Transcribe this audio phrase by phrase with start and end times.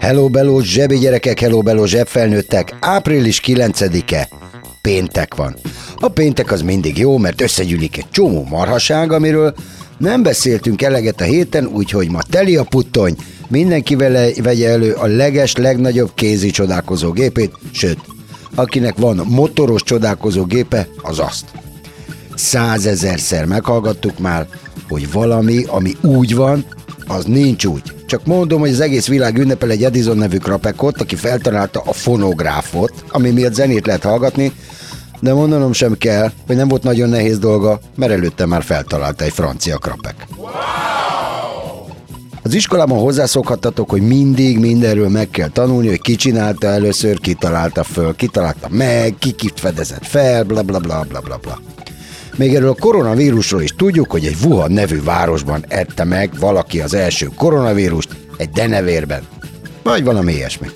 [0.00, 4.28] Hello Bello, zsebi gyerekek, hello Bello, zsebfelnőttek, április 9-e,
[4.80, 5.56] péntek van.
[5.96, 9.54] A péntek az mindig jó, mert összegyűlik egy csomó marhaság, amiről
[9.98, 13.16] nem beszéltünk eleget a héten, úgyhogy ma teli a puttony,
[13.48, 17.98] mindenki vele vegye elő a leges, legnagyobb kézi csodálkozó gépét, sőt,
[18.54, 21.44] akinek van motoros csodálkozó gépe, az azt.
[22.34, 24.46] Százezerszer meghallgattuk már,
[24.88, 26.64] hogy valami, ami úgy van,
[27.12, 27.82] az nincs úgy.
[28.06, 32.92] Csak mondom, hogy az egész világ ünnepel egy Edison nevű krapekot, aki feltalálta a fonográfot,
[33.08, 34.52] ami miatt zenét lehet hallgatni,
[35.20, 39.32] de mondanom sem kell, hogy nem volt nagyon nehéz dolga, mert előtte már feltalálta egy
[39.32, 40.26] francia krapek.
[42.42, 47.84] Az iskolában hozzászokhattatok, hogy mindig mindenről meg kell tanulni, hogy ki csinálta először, ki találta
[47.84, 51.60] föl, ki találta meg, ki kit fedezett fel, bla bla bla bla bla bla.
[52.36, 56.94] Még erről a koronavírusról is tudjuk, hogy egy Wuhan nevű városban ette meg valaki az
[56.94, 59.22] első koronavírust egy denevérben.
[59.82, 60.66] Vagy valami ilyesmi.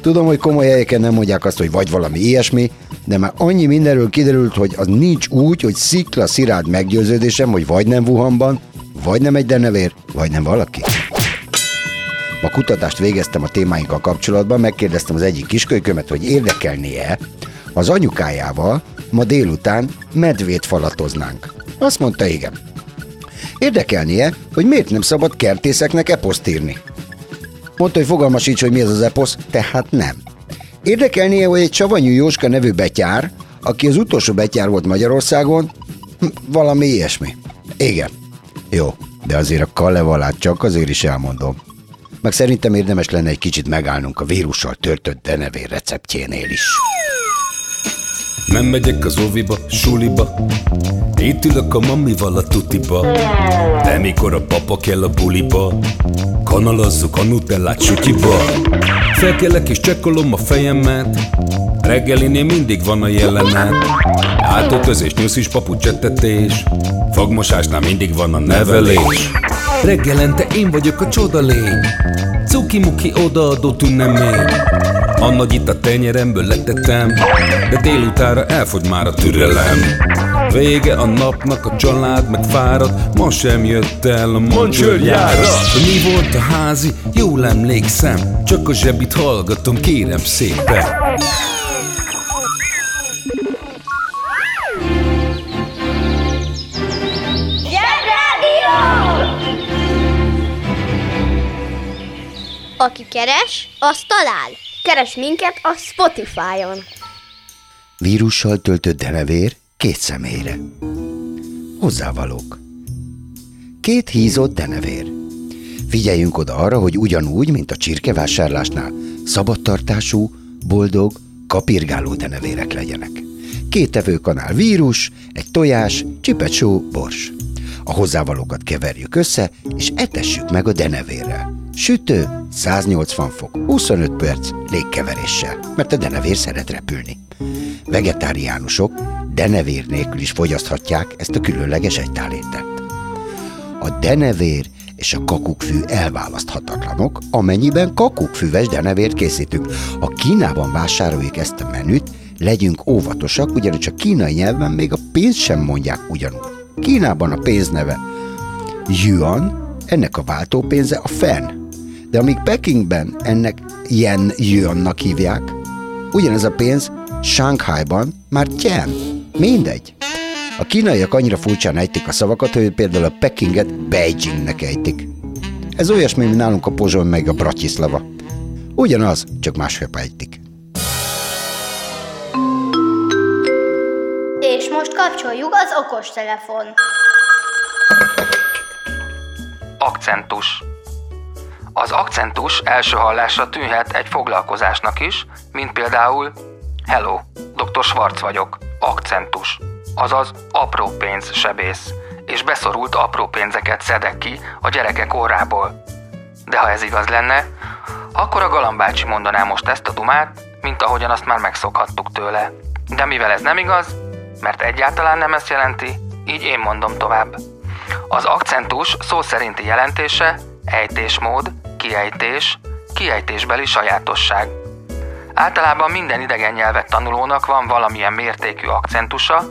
[0.00, 2.70] Tudom, hogy komoly helyeken nem mondják azt, hogy vagy valami ilyesmi,
[3.04, 7.86] de már annyi mindenről kiderült, hogy az nincs úgy, hogy szikla szirád meggyőződésem, hogy vagy
[7.86, 8.60] nem Wuhanban,
[9.04, 10.82] vagy nem egy denevér, vagy nem valaki.
[12.42, 17.18] Ma kutatást végeztem a témáinkkal kapcsolatban, megkérdeztem az egyik kiskölykömet, hogy érdekelnie
[17.72, 21.54] az anyukájával ma délután medvét falatoznánk.
[21.78, 22.58] Azt mondta, igen.
[23.58, 26.76] Érdekelnie, hogy miért nem szabad kertészeknek eposzt írni.
[27.76, 30.16] Mondta, hogy fogalmasíts, hogy mi ez az eposz, tehát nem.
[30.82, 35.70] Érdekelnie, hogy egy Savanyú Jóska nevű betyár, aki az utolsó betyár volt Magyarországon,
[36.18, 37.36] hm, valami ilyesmi.
[37.76, 38.10] Igen.
[38.70, 38.94] Jó,
[39.26, 41.56] de azért a kalevalát csak azért is elmondom.
[42.20, 46.62] Meg szerintem érdemes lenne egy kicsit megállnunk a vírussal törtött denevér receptjénél is.
[48.46, 50.34] Nem megyek az óviba, suliba.
[51.16, 53.06] Itt ülök a mamival a tutiba.
[53.82, 55.78] De mikor a papa kell a buliba
[56.44, 58.36] Kanalazzuk a nutellát sütyiba
[59.14, 61.18] Felkelek és csekkolom a fejemet.
[61.80, 63.74] Reggelinél mindig van a jelenet.
[64.38, 66.64] Átöltözés, nyuszis, papucsettetés
[67.12, 69.30] Fogmosásnál mindig van a nevelés.
[69.84, 71.86] Reggelente én vagyok a csoda lény
[72.46, 74.46] Cuki-muki odaadó tünemény
[75.20, 77.08] a nagy itt a tenyeremből letettem
[77.70, 79.78] De délutára elfogy már a türelem
[80.52, 86.34] Vége a napnak, a család meg fárad Ma sem jött el a mancsőrjárat Mi volt
[86.34, 86.90] a házi?
[87.12, 90.84] Jól emlékszem Csak a zsebit hallgatom, kérem szépen!
[102.76, 104.69] Aki keres, az talál.
[104.82, 106.78] Keres minket a Spotify-on.
[107.98, 110.58] Vírussal töltött denevér két személyre.
[111.80, 112.58] Hozzávalók.
[113.80, 115.12] Két hízott denevér.
[115.88, 118.92] Figyeljünk oda arra, hogy ugyanúgy, mint a csirkevásárlásnál,
[119.24, 120.34] szabadtartású,
[120.66, 121.12] boldog,
[121.46, 123.10] kapirgáló denevérek legyenek.
[123.68, 127.32] Két evőkanál vírus, egy tojás, csipet só, bors.
[127.84, 131.59] A hozzávalókat keverjük össze, és etessük meg a denevérrel.
[131.80, 137.18] Sütő, 180 fok, 25 perc légkeveréssel, mert a denevér szeret repülni.
[137.86, 138.92] Vegetáriánusok
[139.34, 142.64] denevér nélkül is fogyaszthatják ezt a különleges egytálétet.
[143.80, 149.66] A denevér és a kakukkfű elválaszthatatlanok, amennyiben kakukkfüves denevért készítünk.
[150.00, 155.38] Ha Kínában vásároljuk ezt a menüt, legyünk óvatosak, ugyanis a kínai nyelven még a pénzt
[155.38, 156.48] sem mondják ugyanúgy.
[156.80, 157.98] Kínában a pénz neve
[159.04, 161.59] yuan, ennek a váltópénze a fen.
[162.10, 165.42] De amíg Pekingben ennek yen yuannak hívják,
[166.12, 166.92] ugyanez a pénz
[167.22, 168.88] Shanghaiban már tyen.
[169.38, 169.94] Mindegy.
[170.58, 175.08] A kínaiak annyira furcsán ejtik a szavakat, hogy például a Pekinget Beijingnek ejtik.
[175.76, 178.02] Ez olyasmi, mint nálunk a Pozsony meg a Bratislava.
[178.74, 180.40] Ugyanaz, csak másképp ejtik.
[184.40, 186.64] És most kapcsoljuk az okostelefon.
[189.78, 190.62] Akcentus.
[191.72, 196.32] Az akcentus első hallásra tűnhet egy foglalkozásnak is, mint például
[196.86, 197.20] Hello,
[197.56, 197.84] dr.
[197.84, 199.58] Schwarz vagyok, akcentus,
[199.94, 201.92] azaz apró pénz sebész,
[202.26, 205.82] és beszorult apró pénzeket szedek ki a gyerekek orrából.
[206.46, 207.46] De ha ez igaz lenne,
[208.12, 212.52] akkor a galambácsi mondaná most ezt a dumát, mint ahogyan azt már megszokhattuk tőle.
[212.88, 213.94] De mivel ez nem igaz,
[214.40, 217.36] mert egyáltalán nem ezt jelenti, így én mondom tovább.
[218.08, 220.38] Az akcentus szó szerinti jelentése
[220.70, 222.58] ejtésmód, kiejtés,
[222.94, 224.48] kiejtésbeli sajátosság.
[225.34, 229.42] Általában minden idegen nyelvet tanulónak van valamilyen mértékű akcentusa,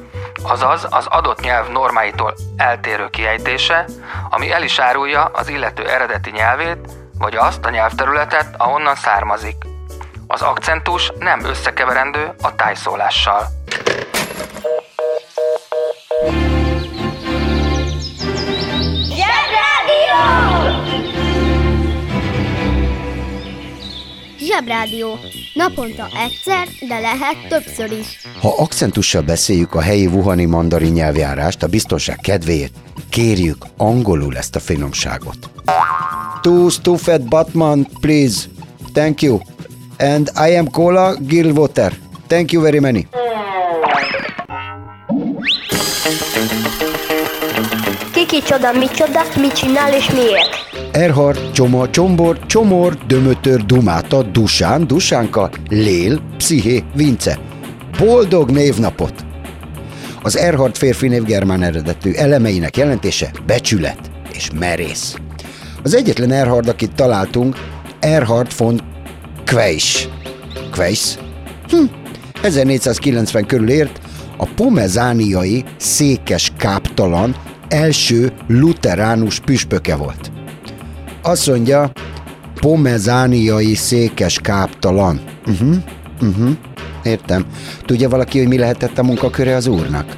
[0.44, 3.86] azaz az adott nyelv normáitól eltérő kiejtése,
[4.30, 6.77] ami el is árulja az illető eredeti nyelvét,
[7.18, 9.56] vagy azt a nyelvterületet, ahonnan származik.
[10.27, 13.59] Az akcentus nem összekeverendő a tájszólással.
[24.50, 25.19] Zsebrádió.
[25.54, 28.19] Naponta egyszer, de lehet többször is.
[28.42, 32.74] Ha akcentussal beszéljük a helyi wuhani mandarin nyelvjárást, a biztonság kedvéért
[33.10, 35.38] kérjük angolul ezt a finomságot.
[36.42, 38.40] Two stuffed Batman, please.
[38.94, 39.40] Thank you.
[39.98, 41.94] And I am cola gill water.
[42.28, 43.07] Thank you very many.
[48.13, 50.59] Kiki csoda, micsoda, mit csinál és miért?
[50.92, 57.40] Erhard, Csoma, Csombor, Csomor, Dömötör, Dumáta, Dusán, Dusánka, Lél, Psziché, Vince.
[57.98, 59.14] Boldog névnapot!
[60.22, 64.00] Az Erhard férfi név germán eredetű elemeinek jelentése becsület
[64.34, 65.16] és merész.
[65.84, 67.56] Az egyetlen Erhard, akit találtunk,
[68.00, 68.82] Erhard von
[69.46, 70.08] Queiss.
[70.72, 71.18] Queiss?
[71.70, 71.84] Hm.
[72.42, 74.00] 1490 körül ért
[74.38, 77.36] a pomezániai székes káptalan
[77.68, 80.32] első luteránus püspöke volt.
[81.21, 81.92] Azt mondja,
[82.62, 85.21] pomezániai székes káptalan.
[85.48, 85.75] Uh-huh,
[86.21, 86.50] uh-huh,
[87.04, 87.45] értem.
[87.86, 90.18] Tudja valaki, hogy mi lehetett a munkaköre az úrnak?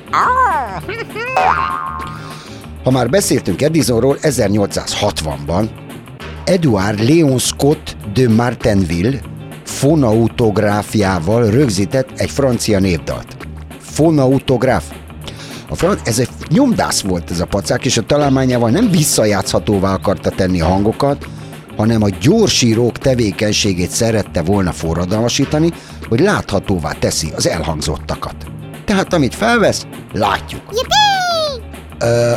[2.83, 5.69] Ha már beszéltünk Edisonról, 1860-ban
[6.45, 9.19] Edouard Léon Scott de Martinville
[9.63, 13.37] fonautográfiával rögzített egy francia névdalt.
[13.79, 15.00] Fonautográf.
[15.71, 20.29] A fran- ez egy nyomdász volt ez a pacák, és a találmányával nem visszajátszhatóvá akarta
[20.29, 21.25] tenni a hangokat,
[21.77, 25.73] hanem a gyorsírók tevékenységét szerette volna forradalmasítani,
[26.07, 28.35] hogy láthatóvá teszi az elhangzottakat.
[28.85, 30.61] Tehát amit felvesz, látjuk.
[30.71, 31.00] Ö,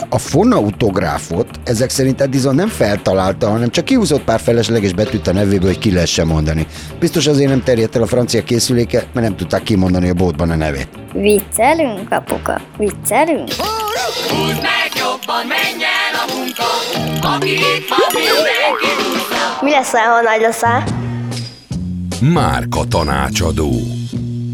[0.09, 5.69] A fonautográfot ezek szerint Edison nem feltalálta, hanem csak kihúzott pár felesleges betűt a nevéből,
[5.69, 6.67] hogy ki lehessen mondani.
[6.99, 10.55] Biztos azért nem terjedt el a francia készüléke, mert nem tudták kimondani a boltban a
[10.55, 10.89] nevét.
[11.13, 12.61] Viccelünk, apuka?
[12.79, 13.49] Viccelünk?
[14.29, 16.65] Húzd meg jobban, menj el a munka,
[17.35, 18.87] aki itt van, mindenki.
[19.61, 20.85] Mi leszel, ha nagy leszel?
[22.21, 23.71] Márka tanácsadó.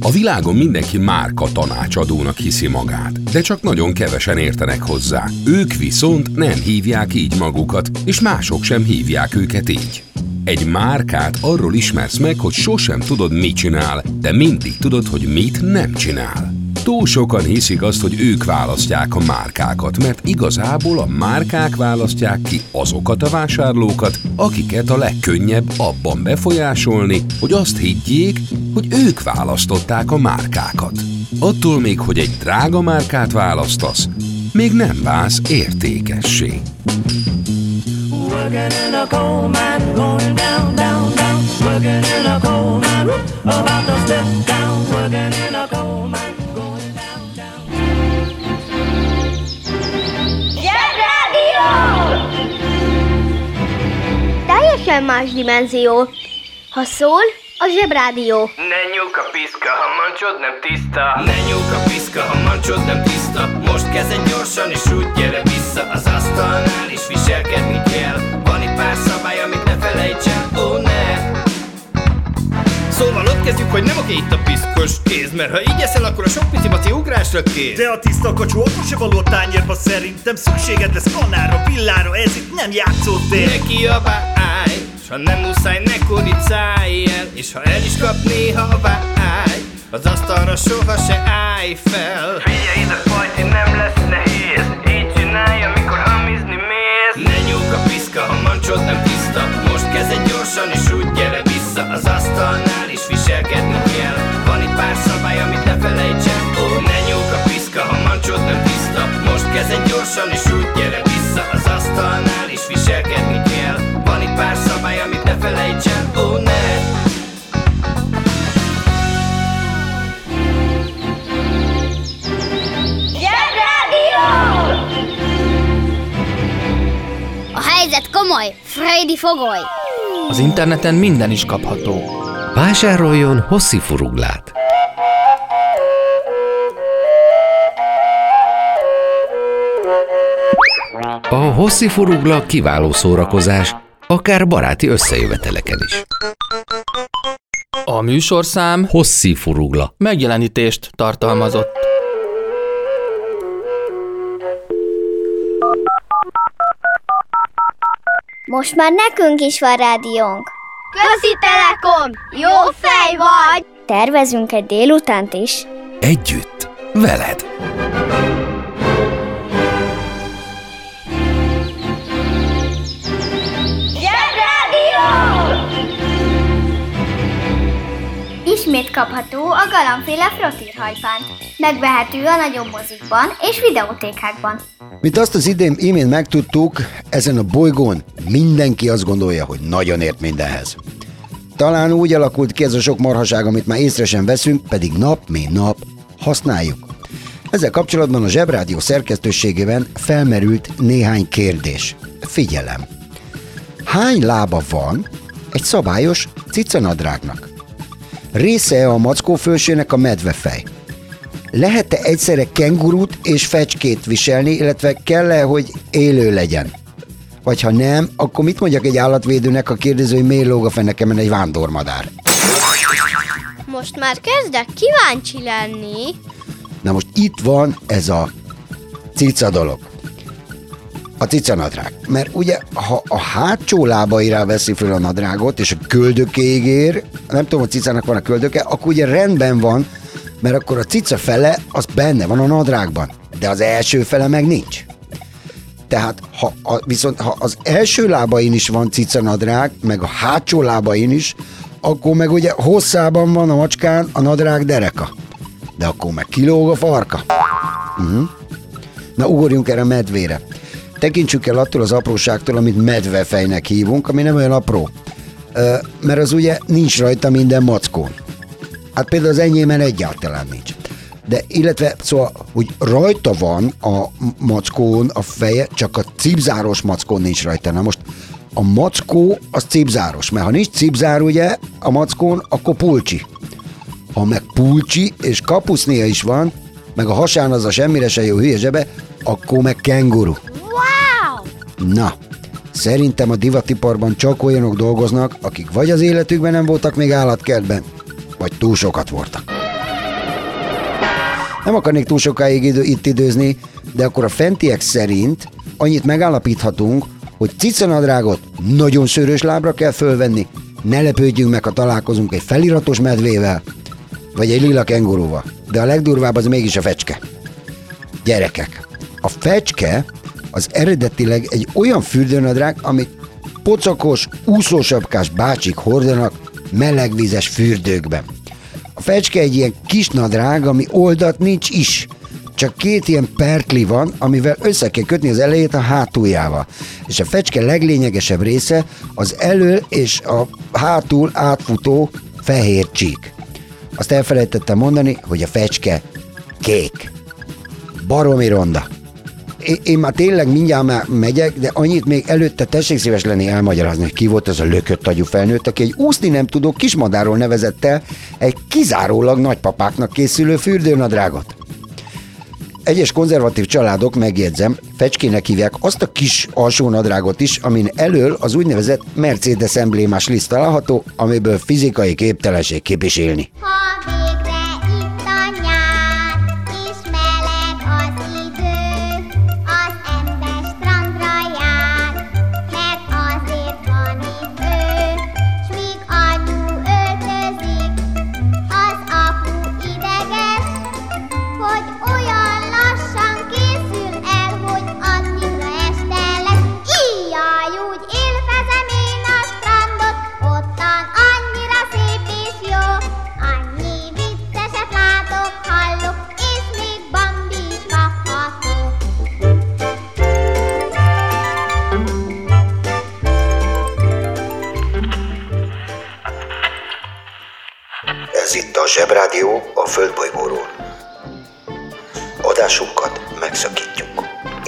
[0.02, 5.28] A világon mindenki márka tanácsadónak hiszi magát, de csak nagyon kevesen értenek hozzá.
[5.46, 10.02] Ők viszont nem hívják így magukat, és mások sem hívják őket így.
[10.44, 15.72] Egy márkát arról ismersz meg, hogy sosem tudod, mit csinál, de mindig tudod, hogy mit
[15.72, 16.59] nem csinál.
[16.84, 22.60] Túl sokan hiszik azt, hogy ők választják a márkákat, mert igazából a márkák választják ki
[22.70, 28.40] azokat a vásárlókat, akiket a legkönnyebb abban befolyásolni, hogy azt higgyék,
[28.74, 31.00] hogy ők választották a márkákat.
[31.38, 34.08] Attól még, hogy egy drága márkát választasz,
[34.52, 36.60] még nem válsz értékessé.
[38.10, 41.42] Working in a coal mine, going down, down, down.
[41.62, 43.12] Working in a coal mine,
[43.44, 44.86] about to step down.
[44.92, 46.09] Working in a coal mine,
[54.90, 56.08] Teljesen más dimenzió.
[56.70, 57.22] Ha szól,
[57.58, 58.50] a zsebrádió.
[58.56, 63.02] Ne nyúk a piszka, ha mancsod nem tiszta Ne nyúk a piszka, ha mancsod nem
[63.02, 67.69] tiszta Most kezded gyorsan és úgy gyere vissza Az asztalnál is viselkedni
[73.00, 76.24] Szóval ott kezdjük, hogy nem oké itt a piszkos kéz Mert ha így eszel, akkor
[76.24, 79.74] a sok pici baci ugrásra kész De a tiszta kacsó akkor se való a tányérba
[79.74, 83.46] szerintem Szükséged lesz kanára, villára, ez itt nem játszótér.
[83.46, 84.72] Ne kiabálj,
[85.04, 89.62] s ha nem muszáj, ne kuricálj el És ha el is kap néha a vágy
[89.90, 92.38] Az asztalra soha se állj fel.
[92.38, 94.89] Figyelj ide, fajti, nem lesz nehéz
[129.00, 129.58] Freddy fogoly.
[130.28, 132.02] Az interneten minden is kapható.
[132.54, 134.52] Vásároljon hosszi furuglát!
[141.30, 143.76] A hosszi furugla kiváló szórakozás,
[144.06, 146.04] akár baráti összejöveteleken is.
[147.84, 149.94] A műsorszám Hosszi furugla.
[149.96, 151.89] megjelenítést tartalmazott.
[158.50, 160.50] Most már nekünk is van rádiónk.
[160.90, 162.10] Közi Telekom!
[162.30, 163.66] Jó fej vagy!
[163.86, 165.66] Tervezünk egy délutánt is.
[166.00, 167.44] Együtt, veled.
[178.60, 181.24] Ismét kapható a galambféle frottírhajfánt.
[181.56, 184.60] Megvehető a nagyobb mozikban és videótékákban.
[185.00, 190.20] Mint azt az idén imént megtudtuk, ezen a bolygón mindenki azt gondolja, hogy nagyon ért
[190.20, 190.76] mindenhez.
[191.56, 195.28] Talán úgy alakult ki ez a sok marhaság, amit már észre sem veszünk, pedig nap
[195.28, 195.76] mint nap
[196.18, 196.78] használjuk.
[197.50, 201.96] Ezzel kapcsolatban a Zsebrádió szerkesztőségében felmerült néhány kérdés.
[202.20, 202.86] Figyelem!
[203.84, 205.08] Hány lába van
[205.52, 207.49] egy szabályos cicanadrágnak?
[208.32, 210.64] Része a mackó fölsőnek a medvefej?
[211.50, 216.72] Lehet-e egyszerre kengurút és fecskét viselni, illetve kell-e, hogy élő legyen?
[217.42, 221.18] Vagy ha nem, akkor mit mondjak egy állatvédőnek, a kérdező, hogy miért lóg a fenekemen
[221.18, 222.10] egy vándormadár?
[223.66, 226.14] Most már kezdek kíváncsi lenni.
[226.82, 228.30] Na most itt van ez a
[229.14, 229.89] cica dolog.
[231.20, 231.92] A cica nadrág.
[232.08, 237.42] Mert ugye, ha a hátsó lábaira veszi föl a nadrágot, és a köldökéig ér, nem
[237.42, 239.86] tudom, hogy cicának van a köldöke, akkor ugye rendben van,
[240.40, 244.46] mert akkor a cica fele az benne van a nadrágban, de az első fele meg
[244.46, 244.84] nincs.
[245.88, 251.10] Tehát ha a, viszont ha az első lábain is van cicanadrág, meg a hátsó lábain
[251.10, 251.34] is,
[251.80, 255.14] akkor meg ugye hosszában van a macskán a nadrág dereka.
[255.78, 257.24] De akkor meg kilóg a farka.
[257.98, 258.28] Uh-huh.
[259.14, 260.40] Na ugorjunk erre a medvére.
[261.00, 264.90] Tekintsük el attól az apróságtól, amit medvefejnek hívunk, ami nem olyan apró.
[265.52, 268.10] Ö, mert az ugye nincs rajta minden mackón.
[268.94, 270.74] Hát például az enyémen egyáltalán nincs.
[271.28, 274.04] De illetve, szóval, hogy rajta van a
[274.38, 277.70] mackón a feje, csak a cipzáros mackón nincs rajta.
[277.70, 277.98] Na most
[278.54, 283.26] a mackó az cipzáros, mert ha nincs cipzár ugye a mackón, akkor pulcsi.
[284.12, 286.52] Ha meg pulcsi és kapusznia is van,
[286.94, 288.86] meg a hasán az a semmire se jó hülye zsebe,
[289.22, 290.34] akkor meg kenguru.
[291.86, 292.14] Na,
[292.70, 297.82] szerintem a divatiparban csak olyanok dolgoznak, akik vagy az életükben nem voltak még állatkertben,
[298.38, 299.42] vagy túl sokat voltak.
[301.64, 303.58] Nem akarnék túl sokáig idő, itt időzni,
[303.94, 307.04] de akkor a fentiek szerint annyit megállapíthatunk,
[307.36, 310.46] hogy cicanadrágot nagyon szőrös lábra kell fölvenni,
[310.82, 313.62] ne lepődjünk meg, ha találkozunk egy feliratos medvével,
[314.34, 315.44] vagy egy lila kengurúval.
[315.70, 317.20] De a legdurvább az mégis a fecske.
[318.24, 318.86] Gyerekek,
[319.20, 320.04] a fecske
[320.50, 323.08] az eredetileg egy olyan fürdőnadrág, amit
[323.62, 326.32] pocakos, úszósapkás bácsik hordanak
[326.70, 328.24] melegvizes fürdőkben.
[328.94, 332.06] A fecske egy ilyen kis nadrág, ami oldat nincs is.
[332.54, 336.66] Csak két ilyen pertli van, amivel össze kell kötni az elejét a hátuljával.
[337.06, 342.10] És a fecske leglényegesebb része az elől és a hátul átfutó
[342.42, 343.32] fehér csík.
[343.94, 346.02] Azt elfelejtettem mondani, hogy a fecske
[346.60, 347.12] kék.
[348.06, 348.86] Baromi ronda.
[349.64, 354.02] Én, én már tényleg mindjárt már megyek, de annyit még előtte tessék szíves lenni elmagyarázni,
[354.02, 357.84] hogy ki volt az a lökött agyú felnőtt, aki egy úszni nem tudó kismadáról nevezett
[357.84, 358.02] el
[358.38, 361.54] egy kizárólag nagypapáknak készülő fürdőnadrágot.
[362.82, 368.54] Egyes konzervatív családok, megjegyzem, fecskének hívják azt a kis alsó nadrágot is, amin elől az
[368.54, 373.50] úgynevezett Mercedes emblémás liszt található, amiből fizikai képtelenség végre itt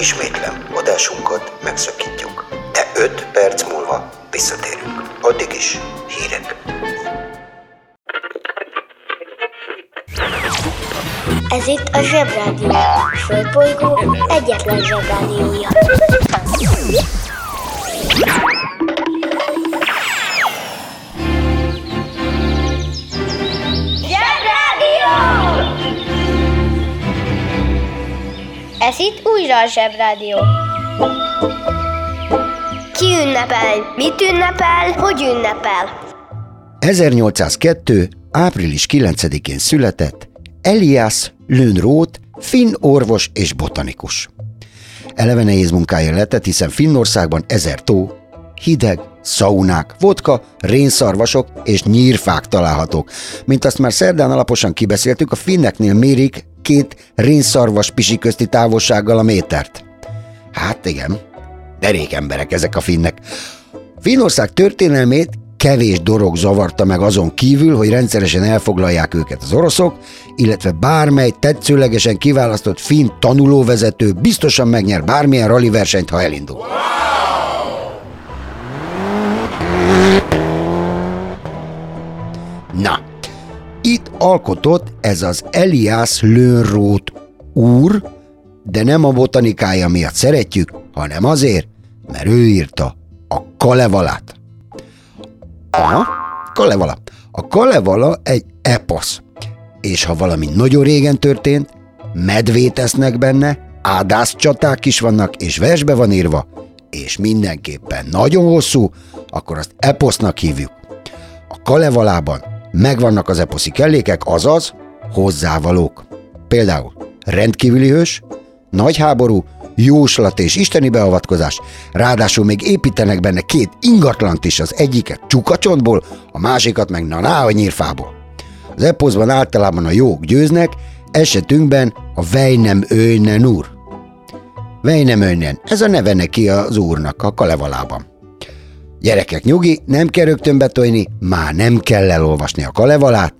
[0.02, 5.02] Ismétlem, adásunkat megszakítjuk, de 5 perc múlva visszatérünk.
[5.20, 6.56] Addig is hírek.
[11.48, 12.68] Ez itt a Zsebrádió.
[12.68, 15.68] A Földbolygó egyetlen Zsebrádiója.
[29.02, 30.36] Itt újra a Zsebrádió.
[32.92, 33.92] Ki ünnepel?
[33.96, 34.92] Mit ünnepel?
[34.96, 36.00] Hogy ünnepel?
[36.78, 38.08] 1802.
[38.30, 40.28] április 9-én született
[40.60, 44.28] Elias Lönnroth, finn orvos és botanikus.
[45.14, 48.12] Eleve nehéz munkája letett, hiszen Finnországban ezer tó,
[48.62, 53.10] hideg, szaunák, vodka, rénszarvasok és nyírfák találhatók.
[53.44, 59.22] Mint azt már szerdán alaposan kibeszéltük, a finneknél mérik két rénszarvas pisi közti távolsággal a
[59.22, 59.84] métert.
[60.52, 61.18] Hát igen,
[61.80, 63.18] derék emberek ezek a finnek.
[64.00, 69.96] Finnország történelmét kevés dolog zavarta meg azon kívül, hogy rendszeresen elfoglalják őket az oroszok,
[70.36, 76.58] illetve bármely tetszőlegesen kiválasztott finn tanulóvezető biztosan megnyer bármilyen rally versenyt, ha elindul.
[82.72, 83.00] Na,
[83.82, 87.12] itt alkotott ez az Elias Lönnroth
[87.52, 88.02] úr,
[88.64, 91.68] de nem a botanikája miatt szeretjük, hanem azért,
[92.12, 92.96] mert ő írta
[93.28, 94.34] a Kalevalát.
[95.70, 96.06] Aha,
[96.54, 96.96] Kalevala.
[97.30, 99.20] A Kalevala egy eposz.
[99.80, 101.70] És ha valami nagyon régen történt,
[102.12, 106.46] medvét esznek benne, ádász csaták is vannak, és versbe van írva,
[106.90, 108.90] és mindenképpen nagyon hosszú,
[109.28, 110.72] akkor azt eposznak hívjuk.
[111.48, 114.74] A Kalevalában megvannak az eposzi kellékek, azaz
[115.12, 116.04] hozzávalók.
[116.48, 116.92] Például
[117.24, 118.22] rendkívüli hős,
[118.70, 121.60] nagy háború, jóslat és isteni beavatkozás,
[121.92, 126.02] ráadásul még építenek benne két ingatlant is, az egyiket csukacsontból,
[126.32, 128.12] a másikat meg naná a nyírfából.
[128.76, 130.72] Az eposzban általában a jók győznek,
[131.10, 133.66] esetünkben a Vejnem Őjnen úr.
[134.82, 138.11] Vejnem Őjnen, ez a neve neki az úrnak a Kalevalában.
[139.02, 143.34] Gyerekek, nyugi, nem kell rögtön betolni, már nem kell elolvasni a Kalevalát,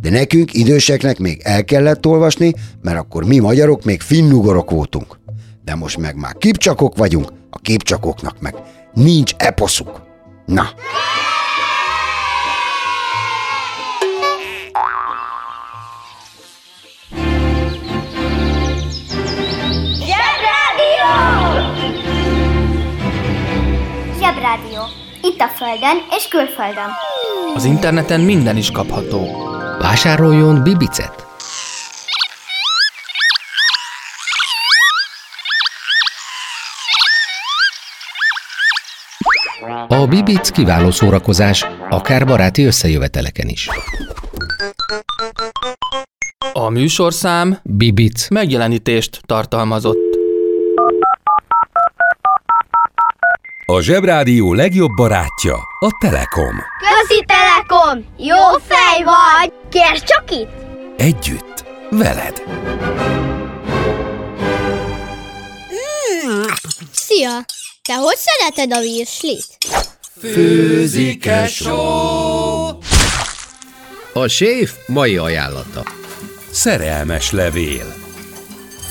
[0.00, 5.18] de nekünk, időseknek még el kellett olvasni, mert akkor mi magyarok még finnugorok voltunk.
[5.64, 8.54] De most meg már kipcsakok vagyunk, a kipcsakoknak meg
[8.94, 10.02] nincs eposzuk.
[10.46, 10.64] Na,
[25.32, 26.90] Itt a Földön és külföldön.
[27.54, 29.26] Az interneten minden is kapható.
[29.78, 31.26] Vásároljon Bibicet!
[39.88, 43.68] A Bibic kiváló szórakozás, akár baráti összejöveteleken is.
[46.52, 48.28] A műsorszám Bibic.
[48.28, 50.05] megjelenítést tartalmazott.
[53.68, 56.54] A Zsebrádió legjobb barátja a Telekom.
[56.78, 58.04] Közi Telekom!
[58.18, 59.52] Jó fej vagy!
[59.70, 60.50] Kérd csak itt!
[60.96, 62.42] Együtt, veled.
[66.92, 67.44] Szia!
[67.82, 69.46] Te hogy szereted a virslit?
[70.20, 71.48] Főzike
[74.12, 75.82] A séf mai ajánlata.
[76.50, 77.94] Szerelmes levél.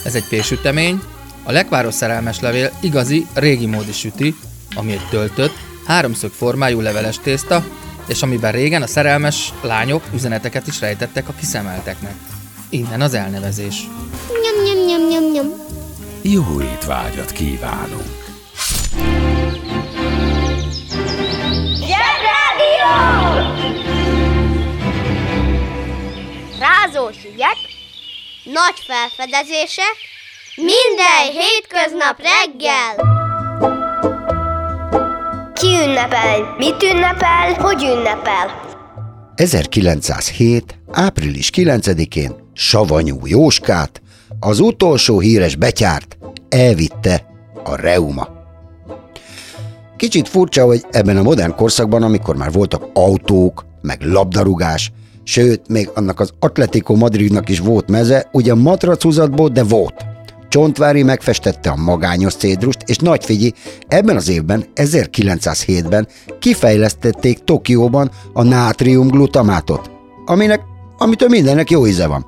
[0.05, 1.01] Ez egy péksütemény,
[1.43, 4.35] a lekváros szerelmes levél igazi, régi módi süti,
[4.75, 5.53] ami egy töltött,
[5.85, 7.63] háromszög formájú leveles tészta,
[8.07, 12.15] és amiben régen a szerelmes lányok üzeneteket is rejtettek a kiszemelteknek.
[12.69, 13.87] Innen az elnevezés.
[14.29, 15.53] Nyom, nyom, nyom, nyom, nyom.
[16.21, 18.23] Jó étvágyat kívánunk.
[21.79, 22.93] Zsebrádió!
[26.59, 27.57] Rázós ügyek,
[28.43, 29.95] nagy felfedezések,
[30.55, 33.14] minden hétköznap reggel.
[35.65, 36.55] Ki ünnepel?
[36.57, 37.53] Mit ünnepel?
[37.57, 38.45] Hogy ünnepel?
[39.35, 40.79] 1907.
[40.91, 44.01] április 9-én Savanyú Jóskát,
[44.39, 46.17] az utolsó híres betyárt
[46.49, 47.25] elvitte
[47.63, 48.27] a reuma.
[49.97, 54.91] Kicsit furcsa, hogy ebben a modern korszakban, amikor már voltak autók, meg labdarúgás,
[55.23, 60.05] sőt, még annak az Atletico Madridnak is volt meze, ugyan matracuzatból, de volt.
[60.55, 63.23] Csontvári megfestette a magányos cédrust, és nagy
[63.87, 66.07] ebben az évben, 1907-ben
[66.39, 69.91] kifejlesztették Tokióban a nátriumglutamátot,
[70.25, 70.61] aminek,
[70.97, 72.25] amitől mindennek jó íze van.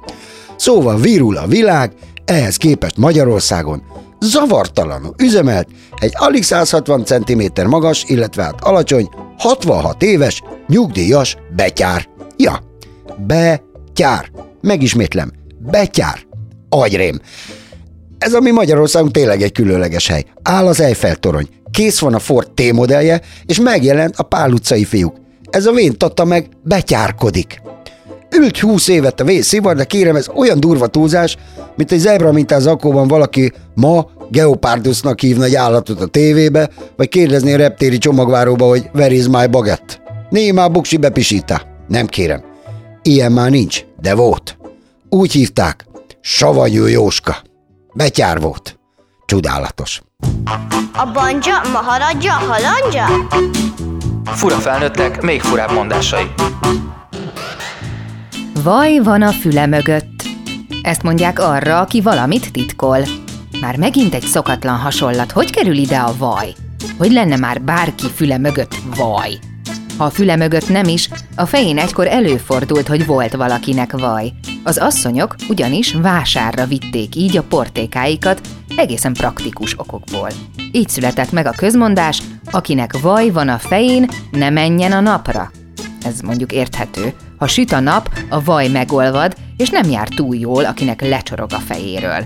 [0.56, 1.92] Szóval virul a világ,
[2.26, 3.84] ehhez képest Magyarországon
[4.20, 5.68] zavartalanul üzemelt
[6.00, 12.08] egy alig 160 cm magas, illetve hát alacsony, 66 éves, nyugdíjas betyár.
[12.38, 12.60] Ja,
[13.28, 14.32] betyár.
[14.62, 16.26] Megismétlem, betyár.
[16.70, 17.20] agyrém.
[18.18, 20.26] Ez a mi Magyarországunk tényleg egy különleges hely.
[20.42, 24.86] Áll az Eiffel torony, kész van a Ford T modellje, és megjelent a Pál utcai
[24.86, 25.16] fiúk.
[25.50, 27.62] Ez a vén tatta meg betyárkodik.
[28.36, 31.38] Ült húsz évet a vészszivar, de kérem, ez olyan durva túlzás,
[31.76, 37.54] mint egy zebra mintás zakóban valaki ma geopárdusnak hívna egy állatot a tévébe, vagy kérdezni
[37.54, 39.94] a reptéri csomagváróba, hogy where is my baguette.
[40.30, 41.62] Némá buksi bepisíta.
[41.88, 42.44] Nem kérem.
[43.02, 44.58] Ilyen már nincs, de volt.
[45.10, 45.86] Úgy hívták,
[46.22, 47.46] Savanyú Jóska.
[47.98, 48.80] Betyár volt.
[49.26, 50.02] Csodálatos.
[50.94, 53.06] A banja, maharadja, halandja?
[54.26, 56.32] Fura felnőttek, még furább mondásai.
[58.64, 60.24] Vaj van a füle mögött.
[60.82, 63.00] Ezt mondják arra, aki valamit titkol.
[63.62, 65.32] Már megint egy szokatlan hasonlat.
[65.32, 66.54] Hogy kerül ide a vaj?
[66.98, 69.40] Hogy lenne már bárki füle mögött vaj?
[69.98, 74.34] Ha a füle mögött nem is, a fején egykor előfordult, hogy volt valakinek vaj.
[74.64, 78.42] Az asszonyok ugyanis vásárra vitték így a portékáikat,
[78.76, 80.30] egészen praktikus okokból.
[80.72, 85.52] Így született meg a közmondás, akinek vaj van a fején, ne menjen a napra.
[86.04, 87.14] Ez mondjuk érthető.
[87.38, 91.60] Ha süt a nap, a vaj megolvad, és nem jár túl jól, akinek lecsorog a
[91.60, 92.26] fejéről.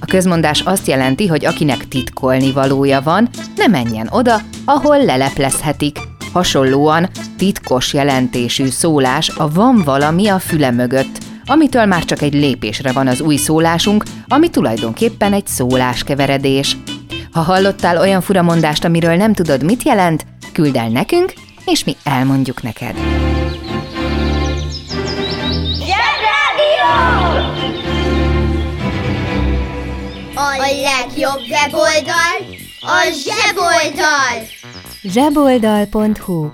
[0.00, 5.98] A közmondás azt jelenti, hogy akinek titkolni valója van, ne menjen oda, ahol leleplezhetik.
[6.34, 12.92] Hasonlóan titkos jelentésű szólás a van valami a füle mögött, amitől már csak egy lépésre
[12.92, 16.76] van az új szólásunk, ami tulajdonképpen egy szóláskeveredés.
[17.32, 21.32] Ha hallottál olyan furamondást, amiről nem tudod, mit jelent, küld el nekünk,
[21.64, 22.96] és mi elmondjuk neked.
[30.34, 34.63] A legjobb weboldal a zseboldal!
[35.08, 36.48] zseboldal.hu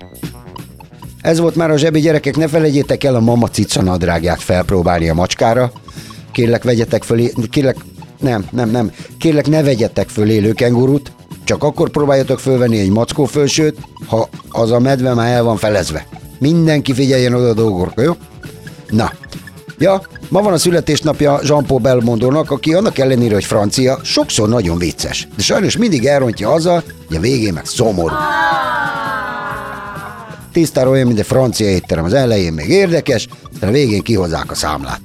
[1.21, 5.13] Ez volt már a zsebi gyerekek, ne felejtjétek el a mama cica nadrágját felpróbálni a
[5.13, 5.71] macskára.
[6.31, 7.77] Kérlek, vegyetek föl, kérlek,
[8.19, 11.11] nem, nem, nem, kérlek ne vegyetek föl élő kengurút,
[11.43, 16.07] csak akkor próbáljatok fölvenni egy mackó fölsőt, ha az a medve már el van felezve.
[16.39, 18.13] Mindenki figyeljen oda a dolgokra, jó?
[18.89, 19.11] Na,
[19.81, 25.27] ja, ma van a születésnapja Jean-Paul Belmondónak, aki annak ellenére, hogy francia, sokszor nagyon vicces,
[25.35, 28.15] de sajnos mindig elrontja azzal, hogy a végén meg szomorú.
[30.51, 32.03] Tisztára olyan, mint egy francia étterem.
[32.03, 33.27] Az elején még érdekes,
[33.59, 35.01] de a végén kihozzák a számlát.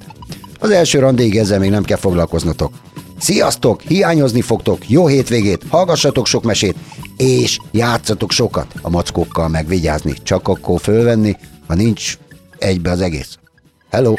[0.59, 2.73] Az első randéig ezzel még nem kell foglalkoznotok.
[3.19, 6.77] Sziasztok, hiányozni fogtok, jó hétvégét, hallgassatok sok mesét,
[7.17, 10.15] és játszatok sokat a mackókkal megvigyázni.
[10.23, 11.37] Csak akkor fölvenni,
[11.67, 12.19] ha nincs
[12.59, 13.39] egybe az egész.
[13.91, 14.15] Hello!